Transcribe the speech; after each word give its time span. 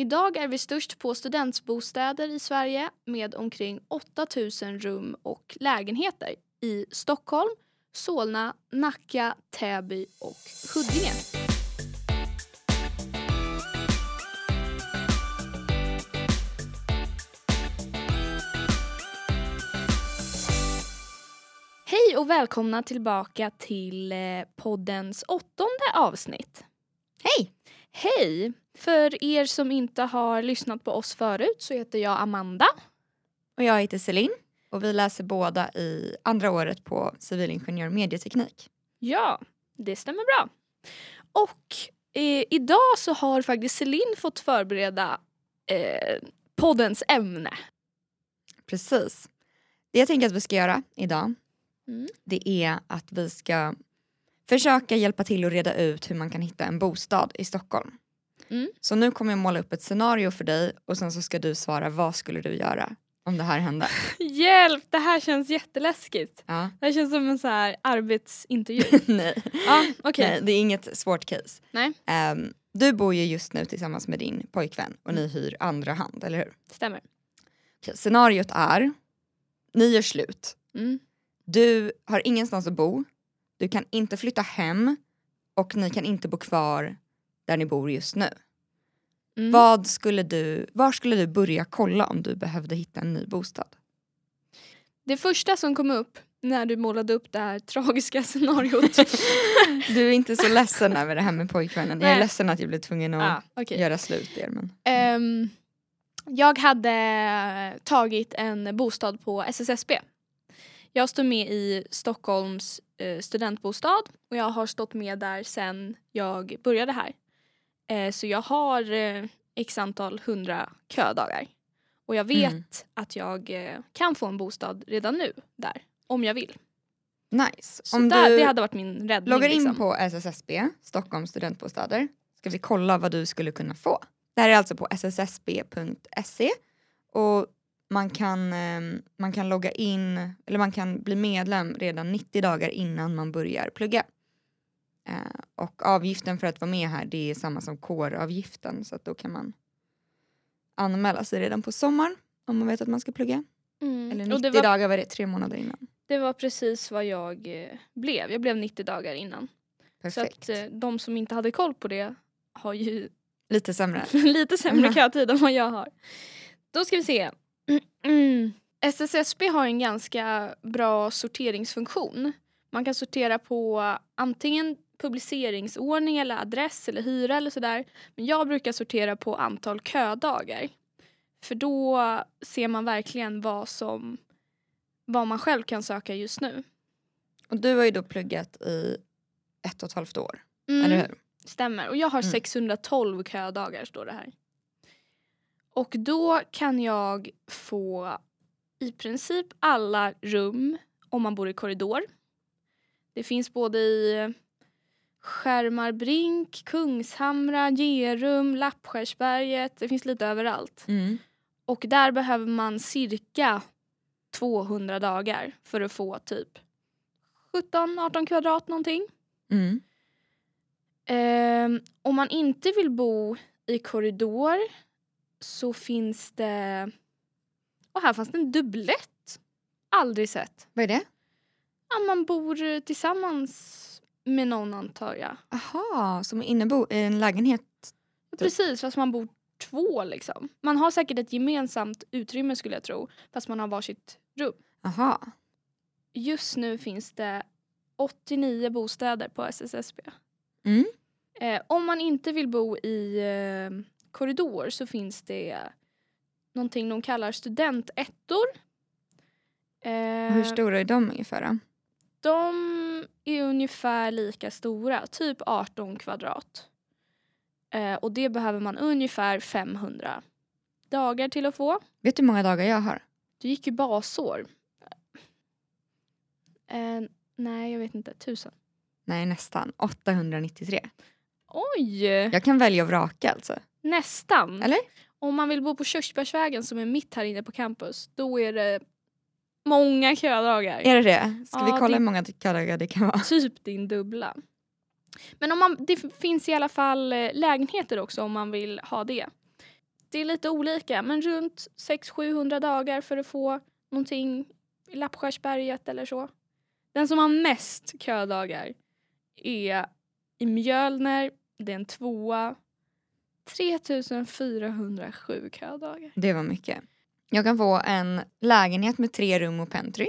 Idag 0.00 0.36
är 0.36 0.48
vi 0.48 0.58
störst 0.58 0.98
på 0.98 1.14
studentbostäder 1.14 2.28
i 2.28 2.38
Sverige 2.38 2.90
med 3.04 3.34
omkring 3.34 3.80
8000 3.88 4.78
rum 4.78 5.16
och 5.22 5.56
lägenheter 5.60 6.34
i 6.60 6.86
Stockholm, 6.90 7.50
Solna, 7.92 8.54
Nacka, 8.72 9.34
Täby 9.50 10.06
och 10.20 10.36
Huddinge. 10.74 11.12
Hej 21.86 22.16
och 22.16 22.30
välkomna 22.30 22.82
tillbaka 22.82 23.50
till 23.50 24.12
eh, 24.12 24.18
poddens 24.56 25.24
åttonde 25.28 25.92
avsnitt. 25.94 26.64
Hej! 27.22 27.57
Hej! 27.98 28.52
För 28.78 29.24
er 29.24 29.44
som 29.44 29.70
inte 29.72 30.02
har 30.02 30.42
lyssnat 30.42 30.84
på 30.84 30.92
oss 30.92 31.14
förut 31.14 31.56
så 31.58 31.74
heter 31.74 31.98
jag 31.98 32.20
Amanda. 32.20 32.66
Och 33.56 33.62
jag 33.64 33.80
heter 33.80 33.98
Celine 33.98 34.34
och 34.70 34.84
vi 34.84 34.92
läser 34.92 35.24
båda 35.24 35.70
i 35.72 36.16
andra 36.22 36.50
året 36.50 36.84
på 36.84 37.14
civilingenjör 37.18 37.88
medieteknik. 37.88 38.70
Ja, 38.98 39.40
det 39.78 39.96
stämmer 39.96 40.24
bra. 40.36 40.48
Och 41.32 41.76
eh, 42.12 42.44
idag 42.50 42.98
så 42.98 43.12
har 43.12 43.42
faktiskt 43.42 43.76
Celine 43.76 44.14
fått 44.16 44.40
förbereda 44.40 45.20
eh, 45.66 46.18
poddens 46.56 47.02
ämne. 47.08 47.50
Precis. 48.66 49.28
Det 49.90 49.98
jag 49.98 50.08
tänker 50.08 50.26
att 50.26 50.32
vi 50.32 50.40
ska 50.40 50.56
göra 50.56 50.82
idag 50.96 51.34
Mm. 51.88 52.08
det 52.24 52.48
är 52.48 52.78
att 52.86 53.12
vi 53.12 53.30
ska 53.30 53.74
försöka 54.48 54.96
hjälpa 54.96 55.24
till 55.24 55.44
att 55.44 55.52
reda 55.52 55.74
ut 55.74 56.10
hur 56.10 56.16
man 56.16 56.30
kan 56.30 56.42
hitta 56.42 56.64
en 56.64 56.78
bostad 56.78 57.32
i 57.34 57.44
Stockholm. 57.44 57.90
Mm. 58.48 58.70
Så 58.80 58.94
nu 58.94 59.10
kommer 59.10 59.32
jag 59.32 59.38
måla 59.38 59.60
upp 59.60 59.72
ett 59.72 59.82
scenario 59.82 60.30
för 60.30 60.44
dig 60.44 60.72
och 60.84 60.98
sen 60.98 61.12
så 61.12 61.22
ska 61.22 61.38
du 61.38 61.54
svara 61.54 61.90
vad 61.90 62.16
skulle 62.16 62.40
du 62.40 62.54
göra 62.54 62.96
om 63.28 63.38
det 63.38 63.44
här 63.44 63.58
hände. 63.58 63.88
Hjälp, 64.18 64.84
det 64.90 64.98
här 64.98 65.20
känns 65.20 65.50
jätteläskigt. 65.50 66.42
Ja. 66.46 66.70
Det 66.80 66.86
här 66.86 66.92
känns 66.92 67.10
som 67.10 67.28
en 67.28 67.38
så 67.38 67.48
här 67.48 67.76
arbetsintervju. 67.82 68.84
Nej. 69.06 69.42
ja, 69.66 69.86
okej. 70.02 70.30
Nej, 70.30 70.40
det 70.42 70.52
är 70.52 70.60
inget 70.60 70.98
svårt 70.98 71.24
case. 71.24 71.62
Nej. 71.70 71.92
Ehm, 72.06 72.54
du 72.74 72.92
bor 72.92 73.14
ju 73.14 73.24
just 73.24 73.52
nu 73.52 73.64
tillsammans 73.64 74.08
med 74.08 74.18
din 74.18 74.46
pojkvän 74.52 74.96
och 75.02 75.14
ni 75.14 75.28
hyr 75.28 75.56
andra 75.60 75.94
hand, 75.94 76.24
eller 76.24 76.38
hur? 76.38 76.52
Stämmer. 76.70 77.00
Okej, 77.82 77.96
scenariot 77.96 78.48
är, 78.50 78.92
ni 79.74 79.88
gör 79.88 80.02
slut. 80.02 80.56
Mm. 80.74 80.98
Du 81.44 81.92
har 82.04 82.22
ingenstans 82.24 82.66
att 82.66 82.72
bo, 82.72 83.04
du 83.58 83.68
kan 83.68 83.84
inte 83.90 84.16
flytta 84.16 84.42
hem 84.42 84.96
och 85.54 85.76
ni 85.76 85.90
kan 85.90 86.04
inte 86.04 86.28
bo 86.28 86.36
kvar 86.36 86.96
där 87.44 87.56
ni 87.56 87.66
bor 87.66 87.90
just 87.90 88.16
nu. 88.16 88.28
Mm. 89.38 89.50
Vad 89.50 89.86
skulle 89.86 90.22
du, 90.22 90.66
var 90.72 90.92
skulle 90.92 91.16
du 91.16 91.26
börja 91.26 91.64
kolla 91.64 92.06
om 92.06 92.22
du 92.22 92.36
behövde 92.36 92.74
hitta 92.74 93.00
en 93.00 93.14
ny 93.14 93.26
bostad? 93.26 93.68
Det 95.04 95.16
första 95.16 95.56
som 95.56 95.74
kom 95.74 95.90
upp 95.90 96.18
när 96.42 96.66
du 96.66 96.76
målade 96.76 97.12
upp 97.12 97.32
det 97.32 97.38
här 97.38 97.58
tragiska 97.58 98.22
scenariot. 98.22 98.96
Du 99.88 100.08
är 100.08 100.12
inte 100.12 100.36
så 100.36 100.48
ledsen 100.48 100.96
över 100.96 101.14
det 101.14 101.22
här 101.22 101.32
med 101.32 101.50
pojkvännen. 101.50 102.00
Jag 102.00 102.10
är 102.10 102.14
Nej. 102.14 102.22
ledsen 102.22 102.50
att 102.50 102.60
jag 102.60 102.68
blev 102.68 102.78
tvungen 102.78 103.14
att 103.14 103.44
ah, 103.44 103.62
okej. 103.62 103.80
göra 103.80 103.98
slut 103.98 104.38
er. 104.38 104.48
Men... 104.48 104.72
Ehm, 104.84 105.48
jag 106.24 106.58
hade 106.58 107.78
tagit 107.84 108.34
en 108.34 108.76
bostad 108.76 109.24
på 109.24 109.42
SSSB. 109.42 110.00
Jag 110.92 111.08
står 111.08 111.22
med 111.22 111.48
i 111.52 111.84
Stockholms 111.90 112.80
eh, 112.96 113.20
studentbostad 113.20 114.02
och 114.30 114.36
jag 114.36 114.44
har 114.50 114.66
stått 114.66 114.94
med 114.94 115.18
där 115.18 115.42
sedan 115.42 115.96
jag 116.12 116.56
började 116.62 116.92
här. 116.92 117.12
Eh, 117.88 118.12
så 118.12 118.26
jag 118.26 118.42
har 118.42 118.92
eh, 118.92 119.24
x 119.54 119.78
antal 119.78 120.20
hundra 120.24 120.72
ködagar. 120.88 121.46
Och 122.06 122.14
jag 122.14 122.24
vet 122.24 122.52
Mm. 122.52 122.64
att 122.94 123.16
jag 123.16 123.50
eh, 123.50 123.78
kan 123.92 124.14
få 124.14 124.26
en 124.26 124.36
bostad 124.36 124.84
redan 124.86 125.14
nu 125.14 125.32
där, 125.56 125.82
om 126.06 126.24
jag 126.24 126.34
vill. 126.34 126.56
Nice. 127.30 127.80
Så 127.84 127.96
Om 127.96 128.08
där, 128.08 128.30
du 128.30 128.36
det 128.36 128.44
hade 128.44 128.60
varit 128.60 128.72
min 128.72 129.08
räddning. 129.08 129.30
loggar 129.34 129.48
in 129.48 129.54
liksom. 129.54 129.76
på 129.76 129.94
SSSB, 129.94 130.68
Stockholms 130.82 131.30
studentbostäder, 131.30 132.08
ska 132.38 132.50
vi 132.50 132.58
kolla 132.58 132.98
vad 132.98 133.10
du 133.12 133.26
skulle 133.26 133.52
kunna 133.52 133.74
få. 133.74 133.98
Det 134.34 134.40
här 134.40 134.48
är 134.48 134.56
alltså 134.56 134.74
på 134.76 134.88
sssb.se 134.90 136.50
och 137.12 137.46
man 137.90 138.10
kan, 138.10 138.52
ehm, 138.52 139.02
man 139.16 139.32
kan 139.32 139.48
logga 139.48 139.70
in, 139.70 140.32
eller 140.46 140.58
man 140.58 140.72
kan 140.72 141.02
bli 141.02 141.16
medlem 141.16 141.74
redan 141.74 142.12
90 142.12 142.42
dagar 142.42 142.68
innan 142.68 143.14
man 143.14 143.32
börjar 143.32 143.70
plugga. 143.70 144.04
Eh, 145.08 145.14
och 145.54 145.82
avgiften 145.86 146.38
för 146.38 146.46
att 146.46 146.60
vara 146.60 146.70
med 146.70 146.88
här 146.88 147.04
det 147.04 147.30
är 147.30 147.34
samma 147.34 147.60
som 147.60 147.76
kåravgiften 147.76 148.84
så 148.84 148.94
att 148.94 149.04
då 149.04 149.14
kan 149.14 149.32
man 149.32 149.52
anmäla 150.76 151.24
sig 151.24 151.40
redan 151.40 151.62
på 151.62 151.72
sommaren 151.72 152.16
om 152.44 152.58
man 152.58 152.68
vet 152.68 152.80
att 152.80 152.88
man 152.88 153.00
ska 153.00 153.12
plugga. 153.12 153.44
Mm. 153.82 154.10
Eller 154.12 154.24
Och 154.24 154.28
90 154.28 154.42
det 154.42 154.50
var, 154.50 154.62
dagar 154.62 154.88
var 154.88 154.96
det, 154.96 155.04
tre 155.04 155.26
månader 155.26 155.56
innan. 155.56 155.86
det 156.06 156.18
var 156.18 156.32
precis 156.32 156.90
vad 156.90 157.04
jag 157.04 157.62
eh, 157.62 157.78
blev. 157.94 158.30
Jag 158.30 158.40
blev 158.40 158.56
90 158.56 158.84
dagar 158.84 159.14
innan. 159.14 159.48
Perfekt. 160.02 160.44
Så 160.44 160.52
att 160.52 160.58
eh, 160.58 160.64
de 160.72 160.98
som 160.98 161.16
inte 161.16 161.34
hade 161.34 161.50
koll 161.50 161.74
på 161.74 161.88
det 161.88 162.14
har 162.52 162.74
ju 162.74 163.08
Lite 163.48 163.74
sämre. 163.74 164.06
lite 164.12 164.58
sämre 164.58 164.92
kötid 164.94 165.30
än 165.30 165.36
vad 165.36 165.52
jag 165.52 165.70
har. 165.70 165.88
Då 166.70 166.84
ska 166.84 166.96
vi 166.96 167.02
se. 167.02 167.30
Mm. 168.02 168.52
SSSB 168.80 169.46
har 169.48 169.66
en 169.66 169.78
ganska 169.78 170.54
bra 170.62 171.10
sorteringsfunktion. 171.10 172.32
Man 172.70 172.84
kan 172.84 172.94
sortera 172.94 173.38
på 173.38 173.82
antingen 174.14 174.76
publiceringsordning 174.98 176.16
eller 176.18 176.36
adress 176.42 176.88
eller 176.88 177.02
hyra 177.02 177.36
eller 177.36 177.50
sådär. 177.50 177.84
Men 178.16 178.26
jag 178.26 178.48
brukar 178.48 178.72
sortera 178.72 179.16
på 179.16 179.34
antal 179.36 179.80
ködagar. 179.80 180.68
För 181.42 181.54
då 181.54 181.98
ser 182.46 182.68
man 182.68 182.84
verkligen 182.84 183.40
vad 183.40 183.68
som 183.68 184.16
vad 185.04 185.26
man 185.26 185.38
själv 185.38 185.62
kan 185.62 185.82
söka 185.82 186.14
just 186.14 186.40
nu. 186.40 186.62
Och 187.48 187.56
du 187.56 187.76
har 187.76 187.84
ju 187.84 187.90
då 187.90 188.02
pluggat 188.02 188.62
i 188.62 188.96
ett 189.62 189.82
och 189.82 189.88
ett 189.88 189.92
halvt 189.94 190.16
år, 190.16 190.42
Mm. 190.68 190.84
eller 190.84 190.96
hur? 190.96 191.14
Stämmer. 191.44 191.88
Och 191.88 191.96
jag 191.96 192.08
har 192.10 192.22
Mm. 192.22 192.30
612 192.30 193.24
ködagar 193.24 193.84
står 193.84 194.04
det 194.06 194.12
här. 194.12 194.32
Och 195.78 195.94
då 195.98 196.40
kan 196.50 196.80
jag 196.80 197.30
få 197.46 198.18
i 198.78 198.92
princip 198.92 199.46
alla 199.60 200.12
rum 200.20 200.78
om 201.08 201.22
man 201.22 201.34
bor 201.34 201.48
i 201.48 201.52
korridor. 201.52 202.02
Det 203.12 203.22
finns 203.22 203.52
både 203.52 203.78
i 203.78 204.34
Skärmarbrink, 205.20 206.64
Kungshamra, 206.64 207.70
Gerum, 207.70 208.56
Lappskärsberget. 208.56 209.76
Det 209.76 209.88
finns 209.88 210.04
lite 210.04 210.26
överallt. 210.26 210.84
Mm. 210.88 211.18
Och 211.64 211.84
där 211.88 212.12
behöver 212.12 212.46
man 212.46 212.80
cirka 212.80 213.62
200 214.30 214.98
dagar 214.98 215.52
för 215.62 215.80
att 215.80 215.92
få 215.92 216.18
typ 216.18 216.58
17-18 217.72 218.26
kvadrat 218.26 218.68
någonting. 218.68 219.06
Mm. 219.50 219.80
Ehm, 221.04 221.80
om 222.02 222.14
man 222.14 222.28
inte 222.28 222.72
vill 222.76 222.90
bo 222.90 223.36
i 223.66 223.78
korridor 223.78 224.58
så 225.40 225.72
finns 225.72 226.32
det... 226.32 226.90
Och 227.92 228.02
här 228.02 228.12
fanns 228.12 228.28
det 228.28 228.38
en 228.38 228.52
dubblett. 228.52 229.40
Aldrig 229.88 230.28
sett. 230.28 230.68
Vad 230.72 230.82
är 230.82 230.88
det? 230.88 231.04
Ja, 231.88 231.98
man 232.06 232.24
bor 232.24 232.80
tillsammans 232.80 234.02
med 234.24 234.48
någon 234.48 234.74
antar 234.74 235.14
jag. 235.14 235.36
Aha, 235.48 236.24
som 236.24 236.42
innebo 236.42 236.86
i 236.90 236.98
en 236.98 237.18
lägenhet? 237.20 237.62
Precis, 238.38 238.80
fast 238.80 238.96
man 238.96 239.12
bor 239.12 239.28
två 239.58 240.04
liksom. 240.04 240.48
Man 240.60 240.76
har 240.76 240.90
säkert 240.90 241.18
ett 241.18 241.32
gemensamt 241.32 242.04
utrymme 242.10 242.56
skulle 242.56 242.76
jag 242.76 242.82
tro. 242.82 243.08
Fast 243.32 243.48
man 243.48 243.60
har 243.60 243.68
varsitt 243.68 244.18
rum. 244.36 244.52
Aha. 244.84 245.20
Just 246.12 246.56
nu 246.56 246.78
finns 246.78 247.12
det 247.12 247.42
89 247.96 248.70
bostäder 248.70 249.28
på 249.28 249.44
SSSB. 249.44 250.02
Mm. 250.64 250.84
Eh, 251.40 251.62
om 251.66 251.84
man 251.84 252.00
inte 252.00 252.32
vill 252.32 252.48
bo 252.48 252.76
i 252.76 253.18
eh, 253.18 253.84
korridor 254.10 254.70
så 254.70 254.86
finns 254.86 255.22
det 255.22 255.58
någonting 256.52 256.88
de 256.88 257.02
kallar 257.02 257.32
studentettor. 257.32 258.44
Eh, 259.80 259.92
Hur 260.34 260.44
stora 260.44 260.80
är 260.80 260.84
de 260.84 261.10
ungefär 261.10 261.42
då? 261.46 261.58
De 262.20 263.06
är 263.24 263.42
ungefär 263.42 264.10
lika 264.10 264.50
stora, 264.50 265.06
typ 265.06 265.38
18 265.46 265.96
kvadrat. 265.96 266.68
Eh, 267.70 267.94
och 267.94 268.12
det 268.12 268.28
behöver 268.28 268.60
man 268.60 268.78
ungefär 268.78 269.40
500 269.40 270.22
dagar 270.88 271.28
till 271.28 271.46
att 271.46 271.54
få. 271.56 271.80
Vet 272.00 272.16
du 272.16 272.22
hur 272.22 272.26
många 272.26 272.42
dagar 272.42 272.64
jag 272.64 272.80
har? 272.80 273.02
Du 273.38 273.48
gick 273.48 273.66
ju 273.66 273.72
basår. 273.72 274.46
Eh, 276.66 277.00
nej, 277.36 277.72
jag 277.72 277.78
vet 277.78 277.94
inte. 277.94 278.14
Tusen. 278.14 278.52
Nej, 279.04 279.26
nästan. 279.26 279.72
893. 279.76 280.80
Oj! 281.48 282.04
Jag 282.06 282.44
kan 282.44 282.58
välja 282.58 282.82
och 282.82 282.88
vraka 282.88 283.30
alltså. 283.32 283.58
Nästan. 283.82 284.62
Eller? 284.62 284.78
Om 285.18 285.34
man 285.34 285.48
vill 285.48 285.62
bo 285.62 285.74
på 285.74 285.84
Körsbärsvägen 285.84 286.62
som 286.64 286.78
är 286.78 286.84
mitt 286.86 287.14
här 287.14 287.24
inne 287.24 287.42
på 287.42 287.52
campus, 287.52 288.10
då 288.14 288.40
är 288.40 288.52
det 288.52 288.80
många 289.64 290.16
ködagar. 290.16 290.80
Är 290.80 290.94
det 290.94 291.02
det? 291.02 291.44
Ska 291.46 291.58
Ja, 291.58 291.64
vi 291.64 291.70
kolla 291.70 291.88
det- 291.88 291.94
hur 291.94 292.00
många 292.04 292.24
ködagar 292.24 292.78
det 292.78 292.86
kan 292.86 293.06
vara? 293.06 293.18
Typ 293.18 293.64
din 293.64 293.88
dubbla. 293.88 294.34
Men 295.38 295.52
om 295.52 295.58
man, 295.58 295.76
det 295.78 295.96
finns 296.20 296.48
i 296.48 296.54
alla 296.54 296.68
fall 296.68 297.12
eh, 297.12 297.30
lägenheter 297.34 297.98
också 297.98 298.22
om 298.22 298.32
man 298.32 298.50
vill 298.50 298.80
ha 298.84 299.04
det. 299.04 299.26
det 300.10 300.18
är 300.18 300.24
lite 300.24 300.50
olika 300.50 301.02
men 301.02 301.22
runt 301.22 301.66
600-700 301.88 302.60
dagar 302.60 303.00
för 303.00 303.16
att 303.16 303.26
få 303.26 303.60
någonting 303.90 304.46
i 304.88 304.96
Lappskärsberget 304.96 305.88
eller 305.88 306.04
så. 306.04 306.28
Den 306.92 307.08
som 307.08 307.18
har 307.18 307.28
mest 307.28 308.02
ködagar 308.02 308.72
är 309.36 309.86
i 310.38 310.46
Mjölner, 310.46 311.30
det 311.58 311.72
är 311.72 311.76
en 311.76 311.84
tvåa. 311.84 312.54
3407 313.56 315.50
ködagar. 315.52 316.12
Det 316.14 316.32
var 316.32 316.42
mycket. 316.42 316.84
Jag 317.30 317.44
kan 317.44 317.58
få 317.58 317.80
en 317.84 318.20
lägenhet 318.40 318.98
med 318.98 319.12
tre 319.12 319.38
rum 319.38 319.60
och 319.60 319.70
pentry. 319.70 320.08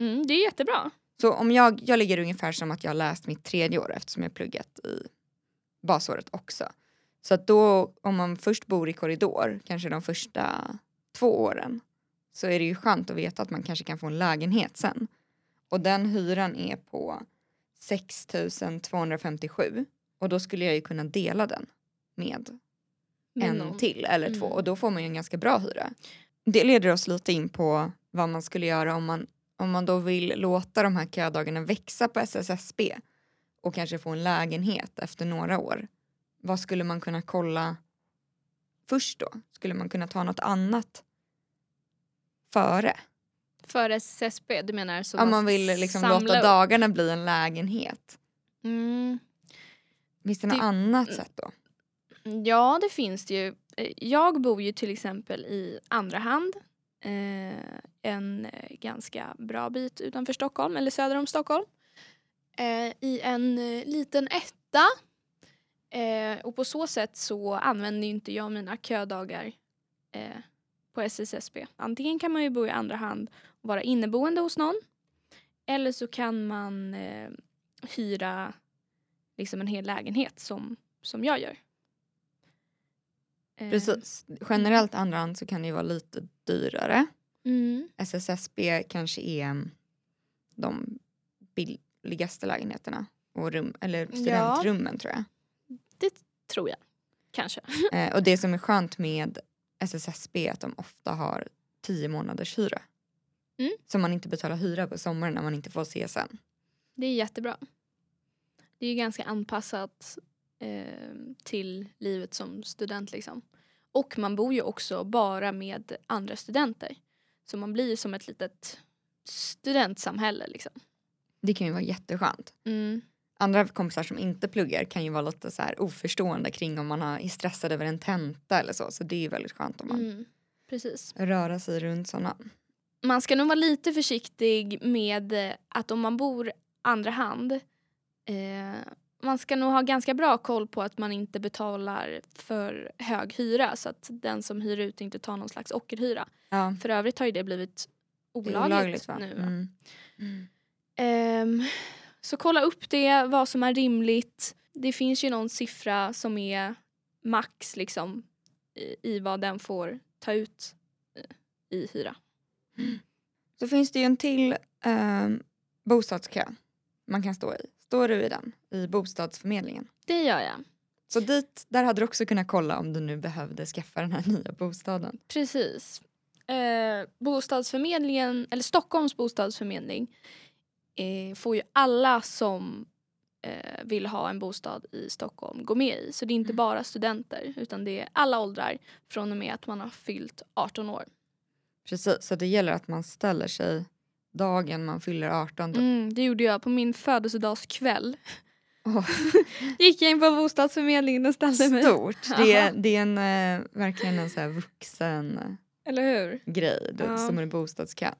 Mm, 0.00 0.26
det 0.26 0.34
är 0.34 0.44
jättebra. 0.44 0.90
Så 1.20 1.32
om 1.32 1.52
jag, 1.52 1.80
jag 1.84 1.98
ligger 1.98 2.18
ungefär 2.18 2.52
som 2.52 2.70
att 2.70 2.84
jag 2.84 2.90
har 2.90 2.94
läst 2.94 3.26
mitt 3.26 3.44
tredje 3.44 3.78
år 3.78 3.92
eftersom 3.92 4.22
jag 4.22 4.34
pluggat 4.34 4.78
i 4.84 5.08
basåret 5.82 6.28
också. 6.30 6.68
Så 7.22 7.34
att 7.34 7.46
då 7.46 7.92
om 8.00 8.16
man 8.16 8.36
först 8.36 8.66
bor 8.66 8.88
i 8.88 8.92
korridor, 8.92 9.60
kanske 9.64 9.88
de 9.88 10.02
första 10.02 10.76
två 11.18 11.42
åren, 11.42 11.80
så 12.32 12.46
är 12.46 12.58
det 12.58 12.64
ju 12.64 12.74
skönt 12.74 13.10
att 13.10 13.16
veta 13.16 13.42
att 13.42 13.50
man 13.50 13.62
kanske 13.62 13.84
kan 13.84 13.98
få 13.98 14.06
en 14.06 14.18
lägenhet 14.18 14.76
sen. 14.76 15.08
Och 15.68 15.80
den 15.80 16.06
hyran 16.06 16.56
är 16.56 16.76
på 16.76 17.22
6 17.78 18.26
257 18.82 19.84
och 20.18 20.28
då 20.28 20.40
skulle 20.40 20.64
jag 20.64 20.74
ju 20.74 20.80
kunna 20.80 21.04
dela 21.04 21.46
den 21.46 21.66
med 22.16 22.58
Med 23.34 23.48
en 23.48 23.56
någon. 23.56 23.78
till 23.78 24.04
eller 24.04 24.28
två 24.34 24.46
Mm. 24.46 24.52
och 24.56 24.64
då 24.64 24.76
får 24.76 24.90
man 24.90 25.02
ju 25.02 25.06
en 25.06 25.14
ganska 25.14 25.36
bra 25.36 25.58
hyra. 25.58 25.90
Det 26.44 26.64
leder 26.64 26.92
oss 26.92 27.08
lite 27.08 27.32
in 27.32 27.48
på 27.48 27.92
vad 28.10 28.28
man 28.28 28.42
skulle 28.42 28.66
göra 28.66 28.94
om 28.96 29.04
man, 29.04 29.26
om 29.56 29.70
man 29.70 29.84
då 29.86 29.98
vill 29.98 30.32
låta 30.36 30.82
de 30.82 30.96
här 30.96 31.06
ködagarna 31.06 31.60
växa 31.60 32.08
på 32.08 32.20
SSSB 32.20 32.96
och 33.60 33.74
kanske 33.74 33.98
få 33.98 34.10
en 34.10 34.24
lägenhet 34.24 34.98
efter 34.98 35.24
några 35.26 35.58
år. 35.58 35.86
Vad 36.42 36.60
skulle 36.60 36.84
man 36.84 37.00
kunna 37.00 37.22
kolla 37.22 37.76
först 38.88 39.18
då? 39.18 39.28
Skulle 39.52 39.74
man 39.74 39.88
kunna 39.88 40.06
ta 40.08 40.24
något 40.24 40.40
annat 40.40 41.02
före? 42.52 42.96
För 43.66 43.90
SSB, 43.90 44.62
du 44.62 44.72
menar 44.72 45.02
så 45.02 45.18
Om 45.18 45.30
man 45.30 45.46
vill 45.46 45.66
liksom 45.66 46.02
låta 46.02 46.36
upp. 46.38 46.42
dagarna 46.42 46.88
bli 46.88 47.10
en 47.10 47.24
lägenhet. 47.24 48.18
Mm. 48.64 49.18
Finns 50.24 50.38
det 50.38 50.46
något 50.46 50.60
annat 50.60 51.14
sätt 51.14 51.30
då? 51.34 51.50
Ja, 52.44 52.78
det 52.82 52.88
finns 52.88 53.24
det 53.24 53.34
ju. 53.34 53.54
Eh, 53.76 53.92
jag 53.96 54.40
bor 54.40 54.62
ju 54.62 54.72
till 54.72 54.90
exempel 54.90 55.44
i 55.44 55.78
andra 55.88 56.18
hand. 56.18 56.54
Eh, 57.00 57.80
en 58.02 58.46
eh, 58.46 58.76
ganska 58.80 59.34
bra 59.38 59.70
bit 59.70 60.00
utanför 60.00 60.32
Stockholm, 60.32 60.76
eller 60.76 60.90
söder 60.90 61.16
om 61.16 61.26
Stockholm. 61.26 61.64
Eh, 62.58 62.92
I 63.00 63.20
en 63.22 63.58
eh, 63.58 63.84
liten 63.86 64.28
etta. 64.28 64.84
Eh, 65.90 66.38
och 66.44 66.56
på 66.56 66.64
så 66.64 66.86
sätt 66.86 67.16
så 67.16 67.54
använder 67.54 68.08
inte 68.08 68.32
jag 68.32 68.52
mina 68.52 68.76
ködagar 68.76 69.52
eh, 70.12 70.36
på 70.92 71.00
SSSB. 71.00 71.66
Antingen 71.76 72.18
kan 72.18 72.32
man 72.32 72.42
ju 72.42 72.50
bo 72.50 72.66
i 72.66 72.70
andra 72.70 72.96
hand 72.96 73.30
och 73.46 73.68
vara 73.68 73.82
inneboende 73.82 74.40
hos 74.40 74.58
någon. 74.58 74.80
Eller 75.66 75.92
så 75.92 76.06
kan 76.06 76.46
man 76.46 76.94
eh, 76.94 77.30
hyra 77.96 78.52
liksom 79.36 79.60
en 79.60 79.66
hel 79.66 79.84
lägenhet 79.84 80.40
som, 80.40 80.76
som 81.02 81.24
jag 81.24 81.40
gör. 81.40 81.56
Precis. 83.58 84.24
Generellt 84.48 84.94
andra 84.94 85.18
hand 85.18 85.38
så 85.38 85.46
kan 85.46 85.62
det 85.62 85.66
ju 85.68 85.72
vara 85.72 85.82
lite 85.82 86.28
dyrare. 86.44 87.06
Mm. 87.44 87.88
SSSB 87.96 88.82
kanske 88.88 89.20
är 89.20 89.70
de 90.54 90.98
billigaste 91.54 92.46
lägenheterna 92.46 93.06
och 93.32 93.52
rum, 93.52 93.74
eller 93.80 94.06
studentrummen 94.06 94.98
tror 94.98 95.12
jag. 95.12 95.24
Tror 96.46 96.68
jag. 96.68 96.78
Kanske. 97.30 97.60
Eh, 97.92 98.14
och 98.14 98.22
det 98.22 98.38
som 98.38 98.54
är 98.54 98.58
skönt 98.58 98.98
med 98.98 99.38
SSSB 99.78 100.48
är 100.48 100.52
att 100.52 100.60
de 100.60 100.74
ofta 100.76 101.12
har 101.12 101.48
tio 101.80 102.08
månaders 102.08 102.58
hyra. 102.58 102.82
Mm. 103.58 103.72
Så 103.86 103.98
man 103.98 104.12
inte 104.12 104.28
betalar 104.28 104.56
hyra 104.56 104.86
på 104.86 104.98
sommaren 104.98 105.34
när 105.34 105.42
man 105.42 105.54
inte 105.54 105.70
får 105.70 105.84
CSN. 105.84 106.36
Det 106.94 107.06
är 107.06 107.14
jättebra. 107.14 107.56
Det 108.78 108.86
är 108.86 108.90
ju 108.90 108.96
ganska 108.96 109.24
anpassat 109.24 110.18
eh, 110.58 111.14
till 111.44 111.88
livet 111.98 112.34
som 112.34 112.62
student 112.62 113.12
liksom. 113.12 113.42
Och 113.92 114.18
man 114.18 114.36
bor 114.36 114.54
ju 114.54 114.62
också 114.62 115.04
bara 115.04 115.52
med 115.52 115.92
andra 116.06 116.36
studenter. 116.36 116.96
Så 117.50 117.56
man 117.56 117.72
blir 117.72 117.96
som 117.96 118.14
ett 118.14 118.26
litet 118.28 118.78
studentsamhälle 119.28 120.46
liksom. 120.46 120.72
Det 121.40 121.54
kan 121.54 121.66
ju 121.66 121.72
vara 121.72 121.82
jätteskönt. 121.82 122.54
Mm. 122.64 123.00
Andra 123.38 123.68
kompisar 123.68 124.02
som 124.02 124.18
inte 124.18 124.48
pluggar 124.48 124.84
kan 124.84 125.04
ju 125.04 125.10
vara 125.10 125.22
lite 125.22 125.50
så 125.50 125.62
här 125.62 125.82
oförstående 125.82 126.50
kring 126.50 126.78
om 126.78 126.86
man 126.86 127.02
är 127.02 127.28
stressad 127.28 127.72
över 127.72 127.86
en 127.86 127.98
tenta 127.98 128.60
eller 128.60 128.72
så. 128.72 128.90
Så 128.90 129.04
det 129.04 129.16
är 129.16 129.20
ju 129.20 129.28
väldigt 129.28 129.52
skönt 129.52 129.80
om 129.80 129.88
man 129.88 130.00
Mm. 130.00 130.24
Precis. 130.70 131.14
röra 131.16 131.58
sig 131.60 131.80
runt 131.80 132.08
sådana. 132.08 132.36
Man 133.04 133.22
ska 133.22 133.36
nog 133.36 133.46
vara 133.46 133.54
lite 133.58 133.92
försiktig 133.92 134.82
med 134.82 135.54
att 135.68 135.90
om 135.90 136.00
man 136.00 136.16
bor 136.16 136.52
andra 136.82 137.10
hand 137.10 137.52
eh, 138.24 138.74
man 139.22 139.38
ska 139.38 139.56
nog 139.56 139.72
ha 139.72 139.82
ganska 139.82 140.14
bra 140.14 140.38
koll 140.38 140.66
på 140.66 140.82
att 140.82 140.98
man 140.98 141.12
inte 141.12 141.40
betalar 141.40 142.20
för 142.34 142.92
hög 142.98 143.34
hyra 143.34 143.76
så 143.76 143.88
att 143.88 144.06
den 144.12 144.42
som 144.42 144.60
hyr 144.60 144.78
ut 144.78 145.00
inte 145.00 145.18
tar 145.18 145.36
någon 145.36 145.48
slags 145.48 145.70
ockerhyra. 145.70 146.28
Ja, 146.48 146.74
För 146.82 146.88
övrigt 146.88 147.18
har 147.18 147.26
ju 147.26 147.32
det 147.32 147.44
blivit 147.44 147.88
det 148.32 148.38
olagligt, 148.38 148.66
olagligt 148.66 149.08
va? 149.08 149.18
nu. 149.18 149.32
Mm. 149.32 149.68
Mm. 150.18 150.46
Ehm, 150.96 151.64
så 152.20 152.36
kolla 152.36 152.60
upp 152.60 152.90
det, 152.90 153.24
vad 153.24 153.48
som 153.48 153.62
är 153.62 153.74
rimligt. 153.74 154.56
Det 154.72 154.92
finns 154.92 155.24
ju 155.24 155.30
någon 155.30 155.48
siffra 155.48 156.12
som 156.12 156.38
är 156.38 156.74
max 157.24 157.76
liksom 157.76 158.22
i, 158.74 158.96
i 159.14 159.18
vad 159.18 159.40
den 159.40 159.58
får 159.58 159.98
ta 160.18 160.32
ut 160.32 160.74
eh, 161.14 161.78
i 161.78 161.88
hyra. 161.92 162.16
Så 163.58 163.68
finns 163.68 163.90
det 163.90 163.98
ju 163.98 164.04
en 164.04 164.16
till 164.16 164.56
ehm, 164.80 165.42
bostadskö 165.84 166.44
man 167.06 167.22
kan 167.22 167.34
stå 167.34 167.54
i. 167.54 167.58
Står 167.86 168.08
du 168.08 168.24
i 168.24 168.28
den? 168.28 168.52
I 168.70 168.86
bostadsförmedlingen. 168.86 169.88
Det 170.06 170.22
gör 170.22 170.40
jag. 170.40 170.64
Så 171.08 171.20
dit, 171.20 171.66
där 171.68 171.84
hade 171.84 172.00
du 172.00 172.04
också 172.04 172.26
kunnat 172.26 172.48
kolla 172.48 172.78
om 172.78 172.92
du 172.92 173.00
nu 173.00 173.16
behövde 173.16 173.66
skaffa 173.66 174.00
den 174.00 174.12
här 174.12 174.24
nya 174.26 174.52
bostaden. 174.52 175.18
Precis. 175.28 176.02
Eh, 176.46 177.08
bostadsförmedlingen, 177.18 178.46
eller 178.50 178.62
Stockholms 178.62 179.16
bostadsförmedling 179.16 180.16
eh, 180.94 181.34
får 181.34 181.56
ju 181.56 181.62
alla 181.72 182.22
som 182.22 182.86
eh, 183.42 183.84
vill 183.84 184.06
ha 184.06 184.30
en 184.30 184.38
bostad 184.38 184.86
i 184.92 185.10
Stockholm 185.10 185.64
gå 185.64 185.74
med 185.74 185.98
i. 185.98 186.12
Så 186.12 186.24
det 186.24 186.34
är 186.34 186.36
inte 186.36 186.52
bara 186.52 186.84
studenter 186.84 187.54
utan 187.56 187.84
det 187.84 188.00
är 188.00 188.08
alla 188.12 188.40
åldrar 188.40 188.78
från 189.10 189.30
och 189.30 189.38
med 189.38 189.54
att 189.54 189.66
man 189.66 189.80
har 189.80 189.88
fyllt 189.88 190.42
18 190.54 190.90
år. 190.90 191.04
Precis, 191.88 192.16
så 192.20 192.34
det 192.34 192.46
gäller 192.46 192.72
att 192.72 192.88
man 192.88 193.02
ställer 193.02 193.46
sig 193.46 193.84
dagen 194.36 194.84
man 194.84 195.00
fyller 195.00 195.28
18. 195.30 195.72
då. 195.72 195.80
Mm, 195.80 196.14
det 196.14 196.24
gjorde 196.24 196.44
jag 196.44 196.62
på 196.62 196.68
min 196.68 196.94
födelsedagskväll. 196.94 198.16
Åh. 198.84 199.08
Gick 199.78 200.02
jag 200.02 200.10
in 200.10 200.20
på 200.20 200.30
bostadsförmedlingen 200.30 201.26
och 201.26 201.34
ställde 201.34 201.68
mig. 201.68 201.82
Stort. 201.82 202.16
Det 202.36 202.52
är, 202.52 202.72
det 202.72 202.96
är 202.96 203.02
en, 203.02 203.18
eh, 203.18 203.66
verkligen 203.72 204.18
en 204.18 204.30
så 204.30 204.40
här 204.40 204.48
vuxen 204.48 205.38
eh, 205.38 205.90
Eller 205.90 206.02
hur? 206.02 206.52
grej 206.52 206.90
då, 206.94 207.04
Ja. 207.04 207.18
som 207.18 207.38
är 207.38 207.46
bostadskön. 207.46 208.14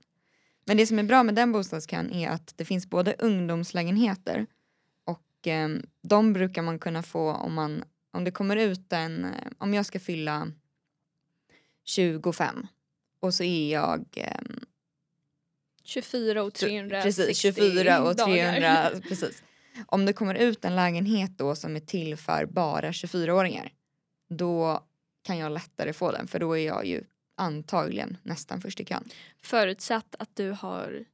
Men 0.64 0.76
det 0.76 0.86
som 0.86 0.98
är 0.98 1.02
bra 1.02 1.22
med 1.22 1.34
den 1.34 1.52
bostadskön 1.52 2.12
är 2.12 2.28
att 2.30 2.52
det 2.56 2.64
finns 2.64 2.86
både 2.90 3.14
ungdomslägenheter 3.18 4.46
och 5.04 5.46
eh, 5.46 5.68
de 6.02 6.32
brukar 6.32 6.62
man 6.62 6.78
kunna 6.78 7.02
få 7.02 7.32
om 7.32 7.54
man 7.54 7.84
om 8.12 8.24
det 8.24 8.30
kommer 8.30 8.56
ut 8.56 8.92
en, 8.92 9.24
eh, 9.24 9.30
om 9.58 9.74
jag 9.74 9.86
ska 9.86 10.00
fylla 10.00 10.48
25 11.84 12.66
och 13.20 13.34
så 13.34 13.42
är 13.44 13.72
jag 13.72 14.04
eh, 14.16 14.40
24 15.86 16.42
och 16.42 16.54
360 16.54 17.22
precis 17.22 17.38
24 17.38 18.02
och 18.02 18.16
dagar. 18.16 18.60
300 18.60 18.90
precis. 19.08 19.42
Om 19.86 20.06
det 20.06 20.12
kommer 20.12 20.34
ut 20.34 20.64
en 20.64 20.76
lägenhet 20.76 21.30
då 21.38 21.54
som 21.54 21.76
är 21.76 21.80
till 21.80 22.16
för 22.16 22.46
bara 22.46 22.90
24-åringar 22.90 23.72
då 24.28 24.82
kan 25.22 25.38
jag 25.38 25.52
lättare 25.52 25.92
få 25.92 26.12
den 26.12 26.28
för 26.28 26.38
då 26.38 26.58
är 26.58 26.66
jag 26.66 26.86
ju 26.86 27.04
antagligen 27.36 28.16
nästan 28.22 28.60
först 28.60 28.80
i 28.80 28.84
kön. 28.84 29.08
Förutsatt 29.42 30.14
att 30.18 30.36
du 30.36 30.50
har 30.50 31.04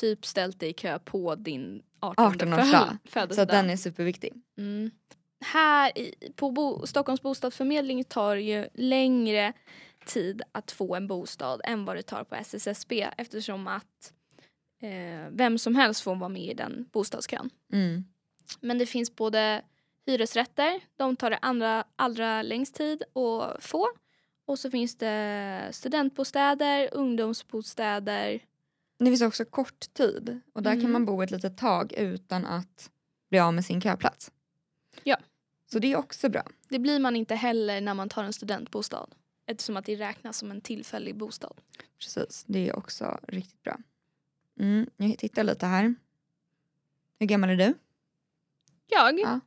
typ 0.00 0.26
ställt 0.26 0.60
dig 0.60 0.68
i 0.68 0.72
kö 0.72 0.98
på 0.98 1.34
din 1.34 1.82
18, 2.00 2.34
18-årsdag. 2.34 2.98
födelsedag. 3.04 3.48
Så 3.48 3.56
den 3.56 3.70
är 3.70 3.76
superviktig. 3.76 4.32
mm. 4.58 4.90
Här 5.40 5.98
i, 5.98 6.32
på 6.36 6.50
bo, 6.50 6.86
Stockholms 6.86 7.22
bostadsförmedling 7.22 8.04
tar 8.04 8.36
ju 8.36 8.68
längre 8.74 9.52
tid 10.08 10.42
att 10.52 10.70
få 10.70 10.94
en 10.94 11.06
bostad 11.06 11.60
än 11.64 11.84
vad 11.84 11.96
det 11.96 12.02
tar 12.02 12.24
på 12.24 12.34
SSSB 12.34 13.08
eftersom 13.16 13.66
att 13.66 14.12
eh, 14.82 15.28
vem 15.30 15.58
som 15.58 15.74
helst 15.74 16.00
får 16.00 16.14
vara 16.16 16.28
med 16.28 16.42
i 16.42 16.54
den 16.54 16.88
bostadskön. 16.92 17.50
Mm. 17.72 18.04
Men 18.60 18.78
det 18.78 18.86
finns 18.86 19.16
både 19.16 19.62
hyresrätter, 20.06 20.80
de 20.96 21.16
tar 21.16 21.30
det 21.30 21.38
andra, 21.42 21.84
allra 21.96 22.42
längst 22.42 22.74
tid 22.74 23.02
att 23.02 23.64
få. 23.64 23.88
Och 24.46 24.58
så 24.58 24.70
finns 24.70 24.96
det 24.96 25.68
studentbostäder, 25.72 26.88
ungdomsbostäder. 26.92 28.40
Det 28.98 29.04
finns 29.04 29.22
också 29.22 29.44
kort 29.44 29.94
tid 29.94 30.40
och 30.52 30.62
där 30.62 30.70
kan 30.72 30.80
Mm. 30.80 30.92
man 30.92 31.06
bo 31.06 31.22
ett 31.22 31.30
litet 31.30 31.58
tag 31.58 31.92
utan 31.92 32.46
att 32.46 32.90
bli 33.30 33.38
av 33.38 33.54
med 33.54 33.64
sin 33.64 33.80
köplats. 33.80 34.30
Ja. 35.02 35.16
Så 35.72 35.78
det 35.78 35.92
är 35.92 35.96
också 35.96 36.28
bra. 36.28 36.42
Det 36.68 36.78
blir 36.78 36.98
man 36.98 37.16
inte 37.16 37.34
heller 37.34 37.80
när 37.80 37.94
man 37.94 38.08
tar 38.08 38.24
en 38.24 38.32
studentbostad. 38.32 39.06
Eftersom 39.50 39.76
att 39.76 39.84
det 39.84 39.96
räknas 39.96 40.38
som 40.38 40.50
en 40.50 40.60
tillfällig 40.60 41.16
bostad. 41.16 41.60
Precis, 41.98 42.44
det 42.48 42.68
är 42.68 42.76
också 42.78 43.20
riktigt 43.28 43.62
bra. 43.62 43.76
Mm, 44.60 44.90
jag 44.96 45.18
tittar 45.18 45.44
lite 45.44 45.66
här. 45.66 45.94
Hur 47.18 47.26
gammal 47.26 47.50
är 47.50 47.56
du? 47.56 47.74
Jag? 48.86 49.20
Ja. 49.20 49.40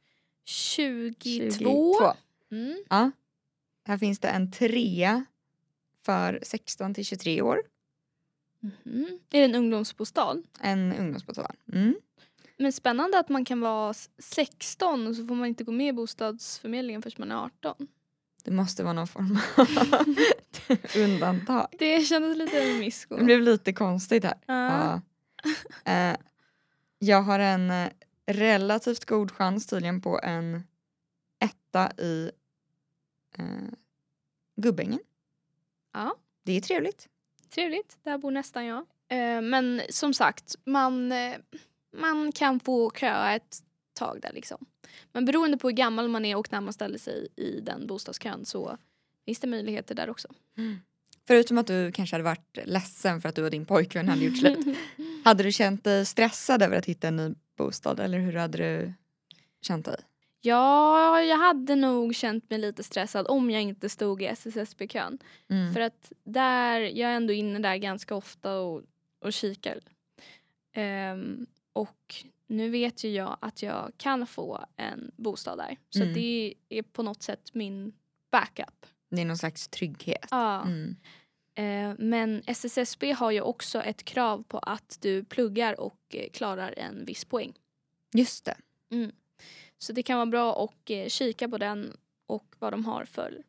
22. 0.44 2.14
Mm. 2.52 2.84
Ja. 2.90 3.12
Här 3.84 3.98
finns 3.98 4.20
det 4.20 4.28
en 4.30 4.52
trea 4.52 5.26
för 6.06 6.40
16 6.44 6.94
till 6.94 7.06
23 7.06 7.42
år. 7.42 7.62
Mhm. 8.60 9.20
Är 9.32 9.40
det 9.40 9.46
en 9.46 9.56
ungdomsbostad? 9.56 10.44
En 10.60 10.94
ungdomsbostad. 10.94 11.56
Mm. 11.74 11.96
Men 12.58 12.74
spännande 12.74 13.20
att 13.20 13.30
man 13.30 13.46
kan 13.46 13.62
vara 13.62 13.92
s- 13.92 14.10
16 14.18 15.08
och 15.08 15.16
så 15.16 15.28
får 15.28 15.36
man 15.36 15.48
inte 15.48 15.64
gå 15.64 15.72
med 15.72 15.88
i 15.88 15.94
bostadsförmedlingen 15.94 17.02
förrän 17.02 17.16
man 17.18 17.32
är 17.32 17.36
18. 17.46 17.88
Det 18.44 18.52
måste 18.52 18.84
vara 18.84 18.94
någon 18.94 19.08
form 19.08 19.40
av 19.58 20.16
undantag. 21.04 21.68
Det 21.80 22.02
kändes 22.02 22.38
lite 22.38 22.80
misko. 22.80 23.18
Det 23.18 23.24
blev 23.24 23.42
lite 23.42 23.74
konstigt 23.74 24.24
här. 24.24 24.38
Ja. 24.46 25.02
Ja. 25.86 25.92
Eh, 25.92 26.18
jag 27.00 27.22
har 27.22 27.40
en 27.40 27.72
eh, 27.72 27.90
relativt 28.28 29.06
god 29.06 29.32
chans 29.32 29.68
tydligen 29.68 30.02
på 30.02 30.20
en 30.24 30.64
etta 31.40 31.92
i 31.92 32.32
eh, 33.38 33.46
Gubbängen. 34.56 35.00
Ja. 35.94 36.16
Det 36.44 36.58
är 36.58 36.62
trevligt. 36.62 37.08
Trevligt, 37.50 37.98
där 38.04 38.18
bor 38.18 38.32
nästan 38.32 38.66
jag. 38.66 38.86
Eh, 39.08 39.42
men 39.42 39.82
som 39.90 40.14
sagt, 40.14 40.56
man, 40.66 41.12
eh, 41.12 41.38
man 41.98 42.32
kan 42.32 42.60
få 42.60 42.92
köa 42.92 43.34
ett 43.34 43.64
tag 43.94 44.20
där 44.22 44.34
liksom. 44.34 44.66
Men 45.12 45.26
beroende 45.26 45.58
på 45.58 45.68
hur 45.68 45.76
gammal 45.76 46.10
man 46.10 46.26
är 46.26 46.36
och 46.36 46.52
när 46.52 46.62
man 46.62 46.74
ställer 46.74 46.98
sig 46.98 47.28
i 47.36 47.60
den 47.60 47.88
bostadskön 47.88 48.46
så 48.46 48.78
finns 49.26 49.40
det 49.40 49.48
möjligheter 49.48 49.96
där 49.96 50.10
också. 50.10 50.28
Förutom 51.28 51.58
att 51.58 51.68
du 51.68 51.92
kanske 51.92 52.14
hade 52.14 52.24
varit 52.24 52.58
ledsen 52.66 53.22
för 53.22 53.30
att 53.30 53.36
du 53.36 53.44
och 53.44 53.52
din 53.52 53.66
pojkvän 53.66 54.10
hade 54.10 54.26
gjort 54.26 54.38
slut. 54.38 54.78
hade 55.24 55.44
du 55.44 55.52
känt 55.52 55.84
dig 55.84 56.06
stressad 56.06 56.62
över 56.62 56.78
att 56.78 56.86
hitta 56.86 57.08
en 57.08 57.16
ny 57.16 57.34
bostad 57.58 58.00
eller 58.00 58.20
hur 58.20 58.34
hade 58.34 58.58
du 58.58 58.94
känt 59.62 59.86
dig? 59.86 59.98
Ja, 60.44 61.22
jag 61.22 61.38
hade 61.38 61.76
nog 61.76 62.16
känt 62.16 62.50
mig 62.50 62.60
lite 62.60 62.84
stressad 62.84 63.28
om 63.30 63.52
jag 63.52 63.62
inte 63.62 63.90
stod 63.90 64.22
i 64.22 64.26
SSSB-kön. 64.26 65.18
Mm. 65.50 65.74
För 65.74 65.82
att 65.82 66.12
där, 66.24 66.80
jag 66.80 67.12
är 67.12 67.16
ändå 67.16 67.34
inne 67.34 67.60
där 67.60 67.76
ganska 67.76 68.16
ofta 68.16 68.60
och, 68.60 68.82
och 69.20 69.34
kikar. 69.34 69.80
Ehm, 70.74 71.46
och 71.74 72.16
nu 72.52 72.70
vet 72.70 73.04
ju 73.04 73.10
jag 73.10 73.38
att 73.42 73.64
jag 73.64 73.92
kan 73.98 74.28
få 74.28 74.66
en 74.76 75.12
bostad 75.16 75.58
där. 75.58 75.78
Så 75.90 76.02
Mm. 76.02 76.14
det 76.14 76.54
är 76.70 76.82
på 76.84 77.04
något 77.04 77.24
sätt 77.24 77.54
min 77.54 77.94
backup. 78.32 78.86
Det 79.10 79.22
är 79.22 79.26
någon 79.26 79.38
slags 79.38 79.68
trygghet. 79.68 80.28
Ja. 80.32 80.62
Mm. 80.62 80.96
Eh, 81.56 81.96
men 82.00 82.44
SSSB 82.46 83.12
har 83.12 83.32
ju 83.32 83.42
också 83.42 83.82
ett 83.82 84.04
krav 84.04 84.44
på 84.44 84.58
att 84.60 84.98
du 85.02 85.24
pluggar 85.24 85.80
och 85.80 86.00
eh, 86.10 86.30
klarar 86.30 86.74
en 86.80 87.06
viss 87.06 87.26
poäng. 87.26 87.54
Just 88.14 88.46
det. 88.46 88.58
Så 89.78 89.94
det 89.94 90.04
kan 90.04 90.18
vara 90.18 90.26
bra 90.26 90.64
att 90.64 90.90
eh, 90.90 91.08
kika 91.08 91.50
på 91.50 91.58
den 91.58 91.98
och 92.26 92.56
vad 92.60 92.74
de 92.74 92.86
har 92.86 93.06
för, 93.06 93.44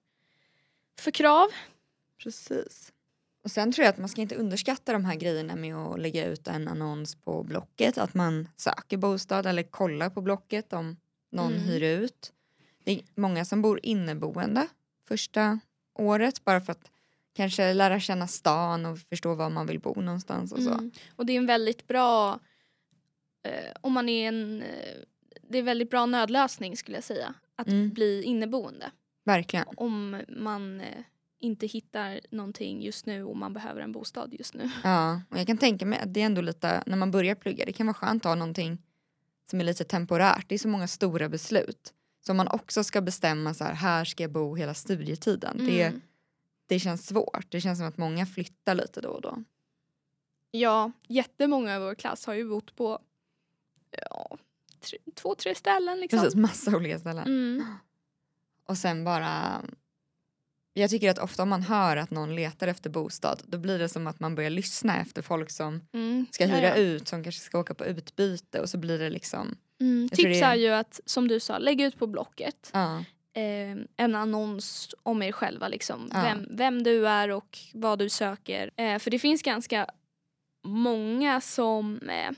för 0.99 1.11
krav. 1.11 1.49
Precis. 2.23 2.93
Och 3.45 3.51
sen 3.51 3.73
tror 3.73 3.85
jag 3.85 3.93
att 3.93 3.99
man 3.99 4.09
ska 4.09 4.21
inte 4.21 4.35
underskatta 4.37 4.93
de 4.93 5.05
här 5.05 5.15
grejerna 5.15 5.57
med 5.57 5.77
att 5.77 6.01
lägga 6.01 6.27
ut 6.27 6.49
en 6.49 6.69
annons 6.69 7.15
på 7.15 7.43
Blocket. 7.43 7.99
Att 7.99 8.15
man 8.15 8.49
söker 8.57 8.97
bostad 8.97 9.47
eller 9.47 9.63
kollar 9.63 10.11
på 10.11 10.21
Blocket 10.21 10.73
om 10.73 10.97
någon 11.33 11.53
Mm. 11.53 11.65
hyr 11.65 11.83
ut. 11.83 12.33
Det 12.85 12.93
är 12.93 13.01
många 13.15 13.45
som 13.45 13.63
bor 13.63 13.81
inneboende 13.83 14.67
första 15.09 15.59
året 15.95 16.45
bara 16.45 16.61
för 16.61 16.73
att 16.73 16.91
kanske 17.35 17.75
lära 17.75 18.01
känna 18.01 18.27
stan 18.27 18.87
och 18.87 18.99
förstå 18.99 19.35
var 19.35 19.51
man 19.51 19.67
vill 19.67 19.81
bo 19.81 20.01
någonstans 20.01 20.53
och 20.53 20.63
så. 20.63 20.71
Mm. 20.73 20.91
Och 21.17 21.27
det 21.27 21.33
är 21.33 21.37
en 21.37 21.47
väldigt 21.47 21.87
bra, 21.87 22.39
eh, 23.43 23.73
om 23.81 23.93
man 23.93 24.09
är 24.09 24.29
en, 24.29 24.63
eh, 24.63 24.97
det 25.49 25.59
är 25.59 25.61
en 25.61 25.65
väldigt 25.67 25.91
bra 25.91 26.07
nödlösning 26.07 26.77
skulle 26.77 26.97
jag 26.97 27.05
säga. 27.05 27.35
Att 27.57 27.69
Mm. 27.69 27.91
bli 27.91 28.23
inneboende. 28.23 28.91
Verkligen. 29.25 29.67
Om 29.77 30.23
man 30.29 30.81
eh, 30.81 30.87
inte 31.43 31.67
hittar 31.67 32.21
någonting 32.31 32.83
just 32.83 33.07
nu 33.07 33.25
och 33.25 33.37
man 33.37 33.53
behöver 33.53 33.81
en 33.81 33.93
bostad 33.93 34.35
just 34.35 34.55
nu. 34.55 34.71
Ja, 34.85 35.21
och 35.31 35.39
jag 35.39 35.47
kan 35.47 35.59
tänka 35.59 35.87
mig 35.87 35.99
att 35.99 36.15
det 36.15 36.21
är 36.21 36.27
ändå 36.27 36.41
lite, 36.41 36.83
när 36.87 36.97
man 36.97 37.11
börjar 37.11 37.35
plugga, 37.35 37.65
det 37.65 37.73
kan 37.73 37.87
vara 37.87 37.95
skönt 37.95 38.27
att 38.27 38.31
ha 38.31 38.35
någonting 38.35 38.79
som 39.51 39.61
är 39.61 39.65
lite 39.65 39.85
temporärt. 39.85 40.49
Det 40.49 40.55
är 40.55 40.59
så 40.59 40.69
många 40.69 40.89
stora 40.89 41.29
beslut. 41.29 41.95
Så 42.27 42.33
om 42.33 42.37
man 42.37 42.49
också 42.49 42.85
ska 42.85 43.01
bestämma 43.01 43.55
så 43.55 43.65
här, 43.65 43.75
här 43.75 44.05
ska 44.05 44.23
jag 44.23 44.33
bo 44.33 44.55
hela 44.57 44.75
studietiden. 44.75 45.57
Det, 45.67 45.83
Mm. 45.83 46.01
det 46.67 46.79
känns 46.79 47.07
svårt. 47.07 47.47
Det 47.49 47.61
känns 47.61 47.79
som 47.79 47.89
att 47.89 47.99
många 47.99 48.27
flyttar 48.27 48.75
lite 48.75 49.01
då 49.01 49.09
och 49.09 49.21
då. 49.23 49.45
Ja, 50.51 50.93
jättemånga 51.09 51.77
i 51.77 51.79
vår 51.79 51.95
klass 51.95 52.27
har 52.27 52.35
ju 52.35 52.49
bott 52.49 52.77
på 52.77 52.99
ja, 54.11 54.37
tre, 54.81 54.99
två, 55.15 55.35
tre 55.35 55.55
ställen 55.55 56.01
liksom. 56.01 56.19
Precis, 56.19 56.35
massa 56.35 56.77
olika 56.77 56.99
ställen. 56.99 57.27
Mm. 57.27 57.65
Och 58.67 58.79
sen 58.79 59.05
bara... 59.05 59.63
Jag 60.75 60.91
tycker 60.91 61.11
att 61.11 61.19
ofta 61.19 61.43
om 61.43 61.49
man 61.49 61.63
hör 61.63 61.97
att 61.97 62.11
någon 62.11 62.35
letar 62.35 62.67
efter 62.69 62.91
bostad 62.91 63.43
då 63.47 63.59
blir 63.59 63.79
det 63.79 63.89
som 63.89 64.07
att 64.07 64.21
man 64.21 64.35
börjar 64.35 64.51
lyssna 64.51 65.01
efter 65.01 65.23
folk 65.23 65.51
som 65.51 65.81
Mm. 65.93 66.27
ska 66.31 66.47
hyra 66.47 66.69
ja. 66.69 66.75
ut 66.75 67.09
som 67.09 67.23
kanske 67.23 67.41
ska 67.41 67.59
åka 67.59 67.75
på 67.75 67.85
utbyte 67.87 68.61
och 68.61 68.69
så 68.69 68.79
blir 68.79 68.99
det 68.99 69.11
liksom... 69.11 69.57
Mm. 69.81 70.09
Tips 70.09 70.23
det- 70.41 70.47
är 70.47 70.55
ju 70.55 70.69
att, 70.69 71.01
som 71.07 71.29
du 71.29 71.41
sa, 71.41 71.59
lägg 71.59 71.81
ut 71.81 71.99
på 71.99 72.07
Blocket 72.07 72.71
Ja, 72.73 72.99
eh, 73.35 73.77
en 73.97 74.15
annons 74.15 74.95
om 75.03 75.23
er 75.23 75.33
själva. 75.33 75.69
Liksom. 75.69 76.09
Ja. 76.13 76.23
Vem, 76.23 76.47
vem 76.57 76.83
du 76.83 77.09
är 77.09 77.29
och 77.31 77.59
vad 77.75 77.99
du 77.99 78.09
söker. 78.09 78.71
Eh, 78.77 78.99
för 78.99 79.11
det 79.11 79.19
finns 79.19 79.43
ganska 79.43 79.87
många 80.67 81.41
som 81.41 82.01
eh, 82.09 82.31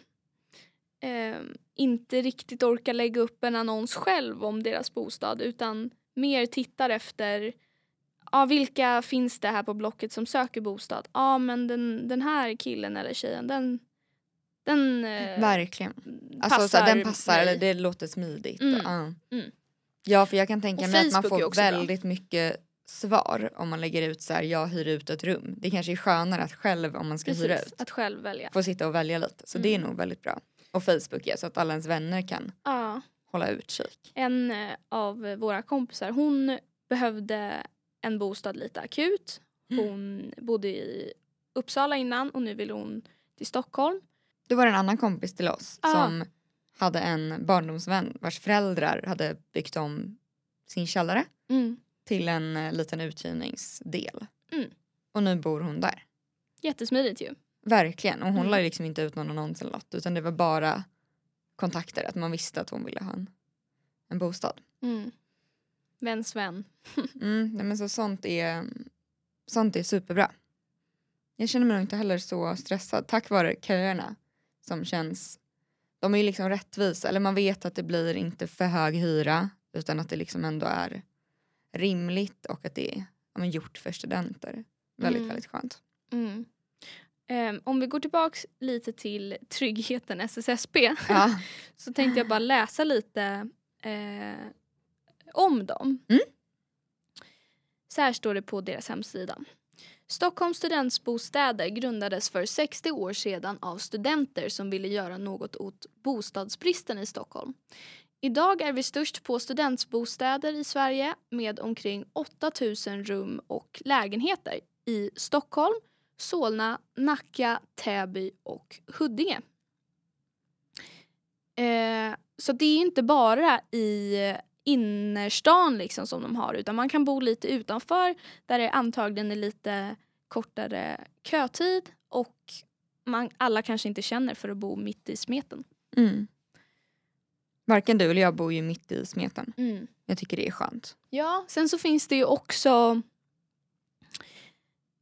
eh, 1.11 1.37
inte 1.77 2.23
riktigt 2.23 2.63
orkar 2.63 2.93
lägga 2.93 3.21
upp 3.21 3.45
en 3.45 3.57
annons 3.57 3.95
själv 3.95 4.45
om 4.45 4.63
deras 4.63 4.95
bostad 4.95 5.43
utan 5.43 5.91
mer 6.17 6.47
tittar 6.47 6.91
efter 6.91 7.53
ja, 8.35 8.47
vilka 8.47 9.03
finns 9.03 9.41
det 9.41 9.49
här 9.49 9.63
på 9.63 9.75
Blocket 9.75 10.13
som 10.13 10.27
söker 10.27 10.61
bostad? 10.61 11.09
Ja 11.13 11.39
men 11.39 11.67
den, 11.67 12.09
den 12.09 12.23
här 12.23 12.57
killen 12.57 12.97
eller 12.97 13.15
tjejen 13.15 13.47
den, 13.47 13.79
den 14.67 15.05
eh, 15.05 15.41
verkligen. 15.41 15.93
passar 16.43 16.57
Alltså, 16.63 16.79
så 16.79 16.85
den 16.85 17.03
passar, 17.03 17.39
eller 17.39 17.57
det 17.57 17.75
låter 17.75 18.07
smidigt. 18.07 18.61
Mm. 18.61 18.81
Ja. 18.85 18.91
Mm. 19.37 19.51
ja, 20.07 20.27
för 20.27 20.37
jag 20.37 20.49
kan 20.49 20.61
tänka 20.61 20.85
Och 20.85 20.91
mig 20.91 21.07
att 21.07 21.13
man 21.13 21.23
Facebook 21.23 21.41
får 21.41 21.47
också 21.47 21.61
bra. 21.61 21.71
väldigt 21.71 22.03
mycket 22.05 22.57
svar 22.87 23.51
om 23.57 23.69
man 23.69 23.81
lägger 23.81 24.03
ut 24.09 24.23
så 24.23 24.33
här, 24.35 24.43
jag 24.43 24.67
hyr 24.67 24.87
ut 24.89 25.11
ett 25.11 25.25
rum. 25.25 25.55
Det 25.59 25.71
kanske 25.71 25.93
är 25.93 25.97
skönare 25.97 26.43
att 26.43 26.53
själv 26.53 26.97
om 26.97 27.09
man 27.09 27.19
ska 27.19 27.33
hyra 27.33 27.55
Precis, 27.57 27.73
ut 27.73 27.81
att 27.81 27.91
själv 27.91 28.23
välja. 28.23 28.51
få 28.53 28.63
sitta 28.63 28.87
och 28.89 28.95
välja 28.95 29.19
lite. 29.19 29.45
Så 29.47 29.59
det 29.59 29.69
är 29.69 29.77
Mm. 29.79 29.89
nog 29.89 29.97
väldigt 29.97 30.23
bra. 30.23 30.41
Och 30.71 30.83
Facebook 30.85 31.23
ja, 31.25 31.37
så 31.37 31.47
att 31.47 31.59
alla 31.59 31.73
ens 31.73 31.87
vänner 31.87 32.29
kan 32.29 32.53
Ja. 32.65 33.01
hålla 33.33 33.49
utkik. 33.49 34.13
En 34.15 34.51
eh, 34.51 34.71
av 34.89 35.21
våra 35.39 35.63
kompisar 35.63 36.11
hon 36.11 36.59
behövde 36.89 37.53
en 38.05 38.19
bostad 38.19 38.57
lite 38.57 38.81
akut. 38.81 39.41
Mm. 39.71 39.85
Hon 39.89 40.33
bodde 40.37 40.69
i 40.69 41.13
Uppsala 41.53 41.97
innan 41.97 42.31
och 42.31 42.43
nu 42.43 42.55
vill 42.55 42.71
hon 42.71 43.03
till 43.37 43.47
Stockholm. 43.47 44.01
Det 44.49 44.55
var 44.55 44.67
en 44.67 44.75
annan 44.75 44.97
kompis 44.97 45.35
till 45.35 45.49
oss 45.49 45.79
Ah. 45.83 45.93
som 45.93 46.25
hade 46.79 46.99
en 47.01 47.47
barndomsvän 47.47 48.19
vars 48.21 48.39
föräldrar 48.41 49.03
hade 49.07 49.37
byggt 49.53 49.77
om 49.77 50.19
sin 50.67 50.87
källare 50.87 51.25
Mm. 51.51 51.77
till 52.05 52.29
en 52.29 52.57
eh, 52.57 52.73
liten 52.73 53.01
uthyrningsdel. 53.01 54.27
Mm. 54.53 54.71
Och 55.13 55.23
nu 55.23 55.37
bor 55.37 55.61
hon 55.61 55.81
där. 55.81 56.05
Jättesmidigt 56.63 57.21
ju. 57.21 57.35
Verkligen. 57.67 58.23
Och 58.23 58.29
hon 58.29 58.37
Mm. 58.39 58.51
la 58.51 58.59
liksom 58.59 58.85
inte 58.85 59.03
ut 59.03 59.15
någon 59.15 59.31
annons 59.31 59.63
eller 59.63 59.73
något 59.73 59.95
utan 59.95 60.15
det 60.15 60.21
var 60.21 60.33
bara 60.33 60.85
kontakter. 61.57 62.05
Att 62.09 62.15
man 62.15 62.31
visste 62.31 62.61
att 62.61 62.71
hon 62.71 62.85
ville 62.85 63.01
ha 63.01 63.13
en, 63.13 63.31
en 64.09 64.19
bostad. 64.19 64.61
Mm. 64.83 65.11
Väns 66.01 66.37
vän. 66.37 66.65
Mm, 67.21 67.51
nej, 67.55 67.65
men 67.65 67.79
så 67.79 67.89
sånt, 67.89 68.25
är, 68.25 68.65
sånt 69.47 69.77
är 69.77 69.83
superbra. 69.83 70.31
Jag 71.37 71.49
känner 71.49 71.67
mig 71.67 71.75
nog 71.77 71.85
inte 71.85 71.97
heller 71.97 72.19
så 72.19 72.57
stressad 72.57 73.07
tack 73.07 73.31
vare 73.31 73.55
köerna 73.61 74.17
som 74.67 74.85
känns... 74.85 75.39
De 75.99 76.15
är 76.15 76.19
ju 76.19 76.25
liksom 76.25 76.49
rättvisa. 76.49 77.09
Eller 77.09 77.21
man 77.21 77.35
vet 77.35 77.65
att 77.65 77.75
det 77.75 77.83
blir 77.83 78.15
inte 78.15 78.47
för 78.47 78.65
hög 78.65 78.95
hyra 78.95 79.51
utan 79.73 80.01
att 80.01 80.09
det 80.09 80.17
liksom 80.17 80.45
ändå 80.45 80.67
är 80.67 81.03
rimligt 81.73 82.47
och 82.47 82.65
att 82.65 82.75
det 82.75 82.95
är 82.95 82.99
ja, 83.35 83.41
men 83.41 83.51
gjort 83.51 83.79
för 83.79 83.93
studenter. 83.93 84.65
Väldigt, 84.97 85.21
Mm. 85.21 85.29
väldigt 85.29 85.47
skönt. 85.47 85.83
Mm. 86.13 86.45
Ehm, 87.27 87.61
om 87.65 87.81
vi 87.81 87.87
går 87.87 88.01
tillbaks 88.01 88.47
lite 88.61 88.93
till 88.93 89.37
tryggheten 89.49 90.21
SSSB 90.21 90.95
Ja. 91.09 91.41
så 91.77 91.93
tänkte 91.93 92.21
jag 92.21 92.29
bara 92.29 92.39
läsa 92.39 92.85
lite 92.85 93.49
eh, 93.83 94.47
om 95.35 95.67
dem. 95.67 95.99
Mm. 96.09 96.23
Så 97.89 98.01
här 98.01 98.13
står 98.13 98.35
det 98.35 98.43
på 98.43 98.61
deras 98.61 98.89
hemsida. 98.89 99.39
Stockholms 100.07 100.57
studentbostäder 100.57 101.69
grundades 101.69 102.31
för 102.31 102.47
60 102.47 102.91
år 102.91 103.13
sedan 103.13 103.59
av 103.61 103.79
studenter 103.79 104.49
som 104.49 104.71
ville 104.71 104.89
göra 104.89 105.19
något 105.19 105.57
åt 105.57 105.87
bostadsbristen 106.03 106.99
i 106.99 107.07
Stockholm. 107.07 107.55
Idag 108.21 108.63
är 108.63 108.73
vi 108.73 108.83
störst 108.83 109.23
på 109.23 109.39
studentbostäder 109.39 110.53
i 110.53 110.65
Sverige 110.65 111.15
med 111.31 111.61
omkring 111.61 112.05
8000 112.13 113.05
rum 113.05 113.41
och 113.47 113.83
lägenheter 113.85 114.61
i 114.85 115.11
Stockholm, 115.17 115.75
Solna, 116.17 116.81
Nacka, 116.97 117.61
Täby 117.75 118.31
och 118.43 118.81
Huddinge. 118.87 119.41
Eh, 121.57 122.17
så 122.39 122.53
det 122.53 122.65
är 122.65 122.79
inte 122.79 123.03
bara 123.03 123.61
i 123.71 124.17
innerstan 124.65 125.79
liksom 125.79 126.07
som 126.07 126.23
de 126.23 126.37
har 126.37 126.55
utan 126.55 126.75
man 126.75 126.89
kan 126.89 127.05
bo 127.05 127.21
lite 127.21 127.49
utanför 127.49 128.15
där 128.47 128.59
det 128.59 128.71
antagligen 128.71 129.31
är 129.31 129.37
lite 129.37 129.97
kortare 130.29 131.05
kötid 131.23 131.91
och 132.09 132.37
man, 133.05 133.31
alla 133.37 133.63
kanske 133.63 133.89
inte 133.89 134.03
känner 134.03 134.35
för 134.35 134.49
att 134.49 134.57
bo 134.57 134.77
mitt 134.77 135.09
i 135.09 135.17
smeten. 135.17 135.65
Mm. 135.97 136.27
Varken 137.65 137.99
du 137.99 138.11
eller 138.11 138.23
jag 138.23 138.35
bor 138.35 138.53
ju 138.53 138.63
mitt 138.63 138.93
i 138.93 139.07
smeten. 139.07 139.53
Mm. 139.57 139.87
Jag 140.07 140.19
tycker 140.19 140.37
det 140.37 140.47
är 140.47 140.51
skönt. 140.51 140.97
Ja, 141.11 141.45
sen 141.49 141.69
så 141.69 141.79
finns 141.79 142.09
det 142.09 142.17
ju 142.17 142.25
också 142.25 143.03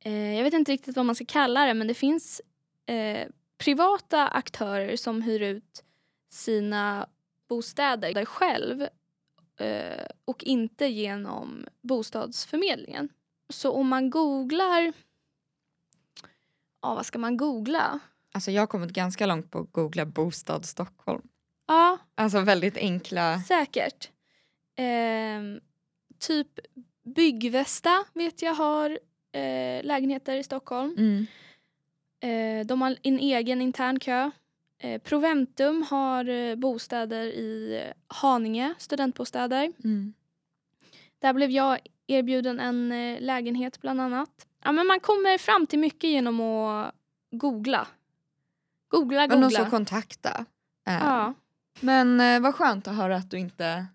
eh, 0.00 0.35
jag 0.37 0.45
vet 0.45 0.54
inte 0.54 0.73
riktigt 0.73 0.97
vad 0.97 1.07
man 1.07 1.14
ska 1.14 1.25
kalla 1.25 1.66
det 1.66 1.75
men 1.75 1.87
det 1.87 1.95
finns 1.95 2.40
eh, 2.87 3.28
privata 3.59 4.28
aktörer 4.28 4.97
som 4.97 5.23
hyr 5.23 5.40
ut 5.40 5.85
sina 6.31 7.07
bostäder 7.49 8.14
där 8.14 8.25
själv 8.25 8.87
eh, 9.62 10.07
och 10.25 10.45
inte 10.45 10.87
genom 10.87 11.66
bostadsförmedlingen. 11.81 13.09
Så 13.52 13.73
om 13.73 13.88
man 13.88 14.11
googlar, 14.11 14.92
ja 16.83 16.95
vad 16.95 17.07
ska 17.07 17.19
man 17.19 17.37
googla? 17.37 17.99
Alltså 18.35 18.50
jag 18.50 18.62
har 18.62 18.66
kommit 18.66 18.90
ganska 18.90 19.26
långt 19.26 19.50
på 19.50 19.59
att 19.59 19.73
googla 19.73 20.07
bostad 20.07 20.64
Stockholm. 20.64 21.23
Ja, 21.66 21.99
Alltså 22.14 22.40
väldigt 22.40 22.76
enkla. 22.76 23.38
säkert. 23.40 24.11
Ehm, 24.76 25.61
typ 26.19 26.49
Byggvästa 27.04 28.04
vet 28.14 28.42
jag 28.42 28.54
har 28.54 28.90
eh, 29.33 29.85
lägenheter 29.85 30.37
i 30.37 30.42
Stockholm. 30.42 30.95
Mm. 30.99 31.26
Eh, 32.61 32.66
de 32.66 32.83
har 32.83 32.97
en 33.02 33.19
egen 33.19 33.62
intern 33.62 34.00
kö. 34.00 34.31
Eh, 34.82 34.98
Proventum 35.02 35.82
har 35.90 36.28
eh, 36.28 36.54
bostäder 36.54 37.24
i 37.26 37.80
eh, 37.86 37.92
Haninge, 38.06 38.74
studentbostäder. 38.78 39.72
Mm. 39.84 40.14
Där 41.18 41.32
blev 41.32 41.50
jag 41.50 41.78
erbjuden 42.06 42.60
en 42.60 42.88
lägenhet 43.20 43.80
bland 43.80 44.00
annat. 44.00 44.46
Ja, 44.64 44.72
men 44.72 44.86
man 44.86 45.00
kommer 45.00 45.38
fram 45.38 45.66
till 45.66 45.78
mycket 45.78 46.10
genom 46.10 46.40
att 46.40 46.94
googla. 47.30 47.86
Googla, 48.88 49.26
googla. 49.26 49.50
som 49.50 49.70
kontakta. 49.70 50.44
Eh, 50.88 50.94
Ja. 50.94 51.34
Men 51.80 52.20
eh, 52.20 52.40
vad 52.40 52.54
skönt 52.54 52.88
att 52.88 52.96
höra 52.96 53.16
att 53.16 53.30
du 53.30 53.38
inte 53.38 53.86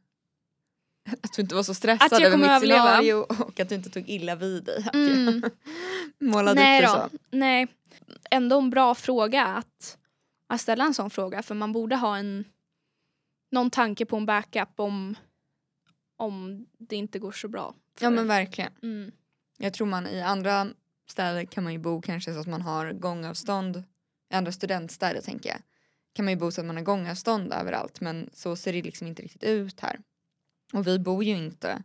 att 1.21 1.33
du 1.33 1.41
inte 1.41 1.55
var 1.55 1.63
så 1.63 1.73
stressad 1.73 2.13
Att 2.13 2.19
jag 2.19 2.33
över 2.33 2.37
mitt 2.37 2.59
scenario 2.69 3.13
och 3.13 3.59
att 3.59 3.69
du 3.69 3.75
inte 3.75 3.89
tog 3.89 4.09
illa 4.09 4.35
vid 4.35 4.63
dig. 4.63 4.83
Att 4.87 4.95
Mm. 4.95 5.41
jag 5.43 5.51
målade 6.33 6.59
Nej 6.61 6.81
upp 6.85 6.91
det 6.91 6.99
då. 6.99 7.09
så. 7.09 7.17
Nej. 7.31 7.67
Ändå 8.31 8.57
en 8.57 8.69
bra 8.69 8.95
fråga 8.95 9.45
att, 9.45 9.96
att 10.47 10.61
ställa 10.61 10.85
en 10.85 10.93
sån 10.93 11.09
fråga 11.09 11.43
för 11.43 11.55
man 11.55 11.71
borde 11.71 11.95
ha 11.95 12.17
en 12.17 12.45
någon 13.51 13.69
tanke 13.69 14.05
på 14.05 14.17
en 14.17 14.25
backup 14.25 14.79
om, 14.79 15.15
om 16.17 16.65
det 16.77 16.95
inte 16.95 17.19
går 17.19 17.31
så 17.31 17.47
bra. 17.47 17.75
Ja 17.99 18.09
men 18.09 18.19
en. 18.19 18.27
verkligen. 18.27 18.71
mm. 18.83 19.11
Jag 19.57 19.73
tror 19.73 19.87
man 19.87 20.07
i 20.07 20.21
andra 20.21 20.67
städer 21.09 21.45
kan 21.45 21.63
man 21.63 21.73
ju 21.73 21.79
bo 21.79 22.01
kanske 22.01 22.33
så 22.33 22.39
att 22.39 22.47
man 22.47 22.61
har 22.61 22.91
gångavstånd. 22.91 23.83
I 24.29 24.35
andra 24.35 24.51
studentstäder 24.51 25.21
tänker 25.21 25.49
jag. 25.49 25.59
Kan 26.13 26.25
man 26.25 26.33
ju 26.33 26.39
bo 26.39 26.51
så 26.51 26.61
att 26.61 26.67
man 26.67 26.75
har 26.75 26.83
gångavstånd 26.83 27.53
överallt 27.53 28.01
men 28.01 28.29
så 28.33 28.55
ser 28.55 28.73
det 28.73 28.81
liksom 28.81 29.07
inte 29.07 29.21
riktigt 29.21 29.43
ut 29.43 29.79
här. 29.79 29.99
Och 30.73 30.87
vi 30.87 30.99
bor 30.99 31.23
ju 31.23 31.37
inte 31.37 31.83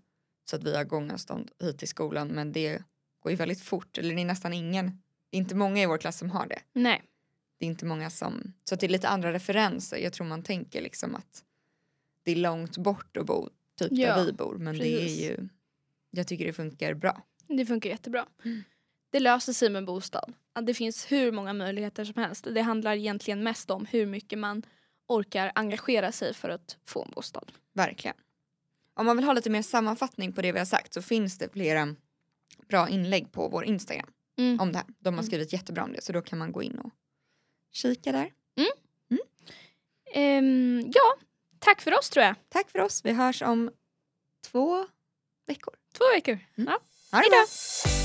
så 0.50 0.56
att 0.56 0.62
vi 0.62 0.76
har 0.76 0.84
gångavstånd 0.84 1.50
hit 1.60 1.78
till 1.78 1.88
skolan 1.88 2.28
men 2.28 2.52
det 2.52 2.82
går 3.22 3.30
ju 3.30 3.36
väldigt 3.36 3.60
fort. 3.60 3.98
Eller 3.98 4.14
det 4.14 4.20
är 4.20 4.24
nästan 4.24 4.52
ingen. 4.52 5.02
Inte 5.30 5.54
många 5.54 5.82
i 5.82 5.86
vår 5.86 5.98
klass 5.98 6.18
som 6.18 6.30
har 6.30 6.46
det. 6.46 6.58
Nej. 6.72 7.02
Det 7.62 7.66
är 7.66 7.68
inte 7.70 7.86
många 7.86 8.10
som, 8.10 8.52
så 8.64 8.74
det 8.76 8.86
är 8.86 8.90
lite 8.90 9.08
andra 9.08 9.32
referenser. 9.32 9.96
Jag 9.96 10.12
tror 10.12 10.26
man 10.26 10.42
tänker 10.42 10.82
liksom 10.82 11.14
att 11.14 11.44
det 12.22 12.32
är 12.32 12.36
långt 12.36 12.76
bort 12.76 13.16
att 13.16 13.26
bo 13.26 13.48
typ 13.78 13.88
Ja, 13.92 14.16
där 14.16 14.24
vi 14.26 14.32
bor 14.32 14.58
men 14.58 14.74
det 14.78 14.80
precis. 14.80 15.20
är 15.20 15.24
ju, 15.30 15.48
jag 16.10 16.26
tycker 16.26 16.46
det 16.46 16.52
funkar 16.52 16.94
bra. 16.94 17.22
Det 17.48 17.66
funkar 17.66 17.90
jättebra. 17.90 18.26
Mm. 18.44 18.62
Det 19.10 19.20
löser 19.20 19.52
sig 19.52 19.70
med 19.70 19.84
bostad. 19.84 20.32
Det 20.62 20.74
finns 20.74 21.12
hur 21.12 21.32
många 21.32 21.52
möjligheter 21.52 22.04
som 22.04 22.22
helst. 22.22 22.46
Det 22.54 22.60
handlar 22.62 22.92
egentligen 22.96 23.42
mest 23.42 23.70
om 23.70 23.86
hur 23.86 24.06
mycket 24.06 24.38
man 24.38 24.62
orkar 25.06 25.52
engagera 25.54 26.12
sig 26.12 26.34
för 26.34 26.48
att 26.48 26.76
få 26.86 27.04
en 27.04 27.10
bostad. 27.10 27.52
Verkligen. 27.72 28.16
Om 28.94 29.06
man 29.06 29.16
vill 29.16 29.26
ha 29.26 29.32
lite 29.32 29.50
mer 29.50 29.62
sammanfattning 29.62 30.32
på 30.32 30.42
det 30.42 30.52
vi 30.52 30.58
har 30.58 30.66
sagt 30.66 30.94
så 30.94 31.02
finns 31.02 31.38
det 31.38 31.52
flera 31.52 31.94
bra 32.68 32.88
inlägg 32.88 33.32
på 33.32 33.48
vår 33.48 33.64
Instagram 33.64 34.10
Mm. 34.38 34.60
om 34.60 34.72
det 34.72 34.78
här. 34.78 34.86
De 34.98 35.08
har 35.08 35.12
Mm. 35.12 35.26
skrivit 35.26 35.52
jättebra 35.52 35.84
om 35.84 35.92
det 35.92 36.02
så 36.04 36.12
då 36.12 36.22
kan 36.22 36.38
man 36.38 36.52
gå 36.52 36.62
in 36.62 36.78
och 36.78 36.90
kika 37.72 38.12
där. 38.12 38.32
Ehm, 40.14 40.90
ja, 40.94 41.14
tack 41.58 41.80
för 41.82 41.98
oss 41.98 42.10
tror 42.10 42.24
jag. 42.24 42.34
Tack 42.48 42.70
för 42.70 42.78
oss. 42.78 43.04
Vi 43.04 43.12
hörs 43.12 43.42
om 43.42 43.70
två 44.50 44.86
veckor. 45.46 45.74
Två 45.98 46.04
veckor. 46.14 46.38
Mm. 46.58 46.72
Ja. 46.72 46.72
Ha 46.72 46.78
det 47.10 47.16
Hejdå. 47.16 47.30
bra. 47.36 48.01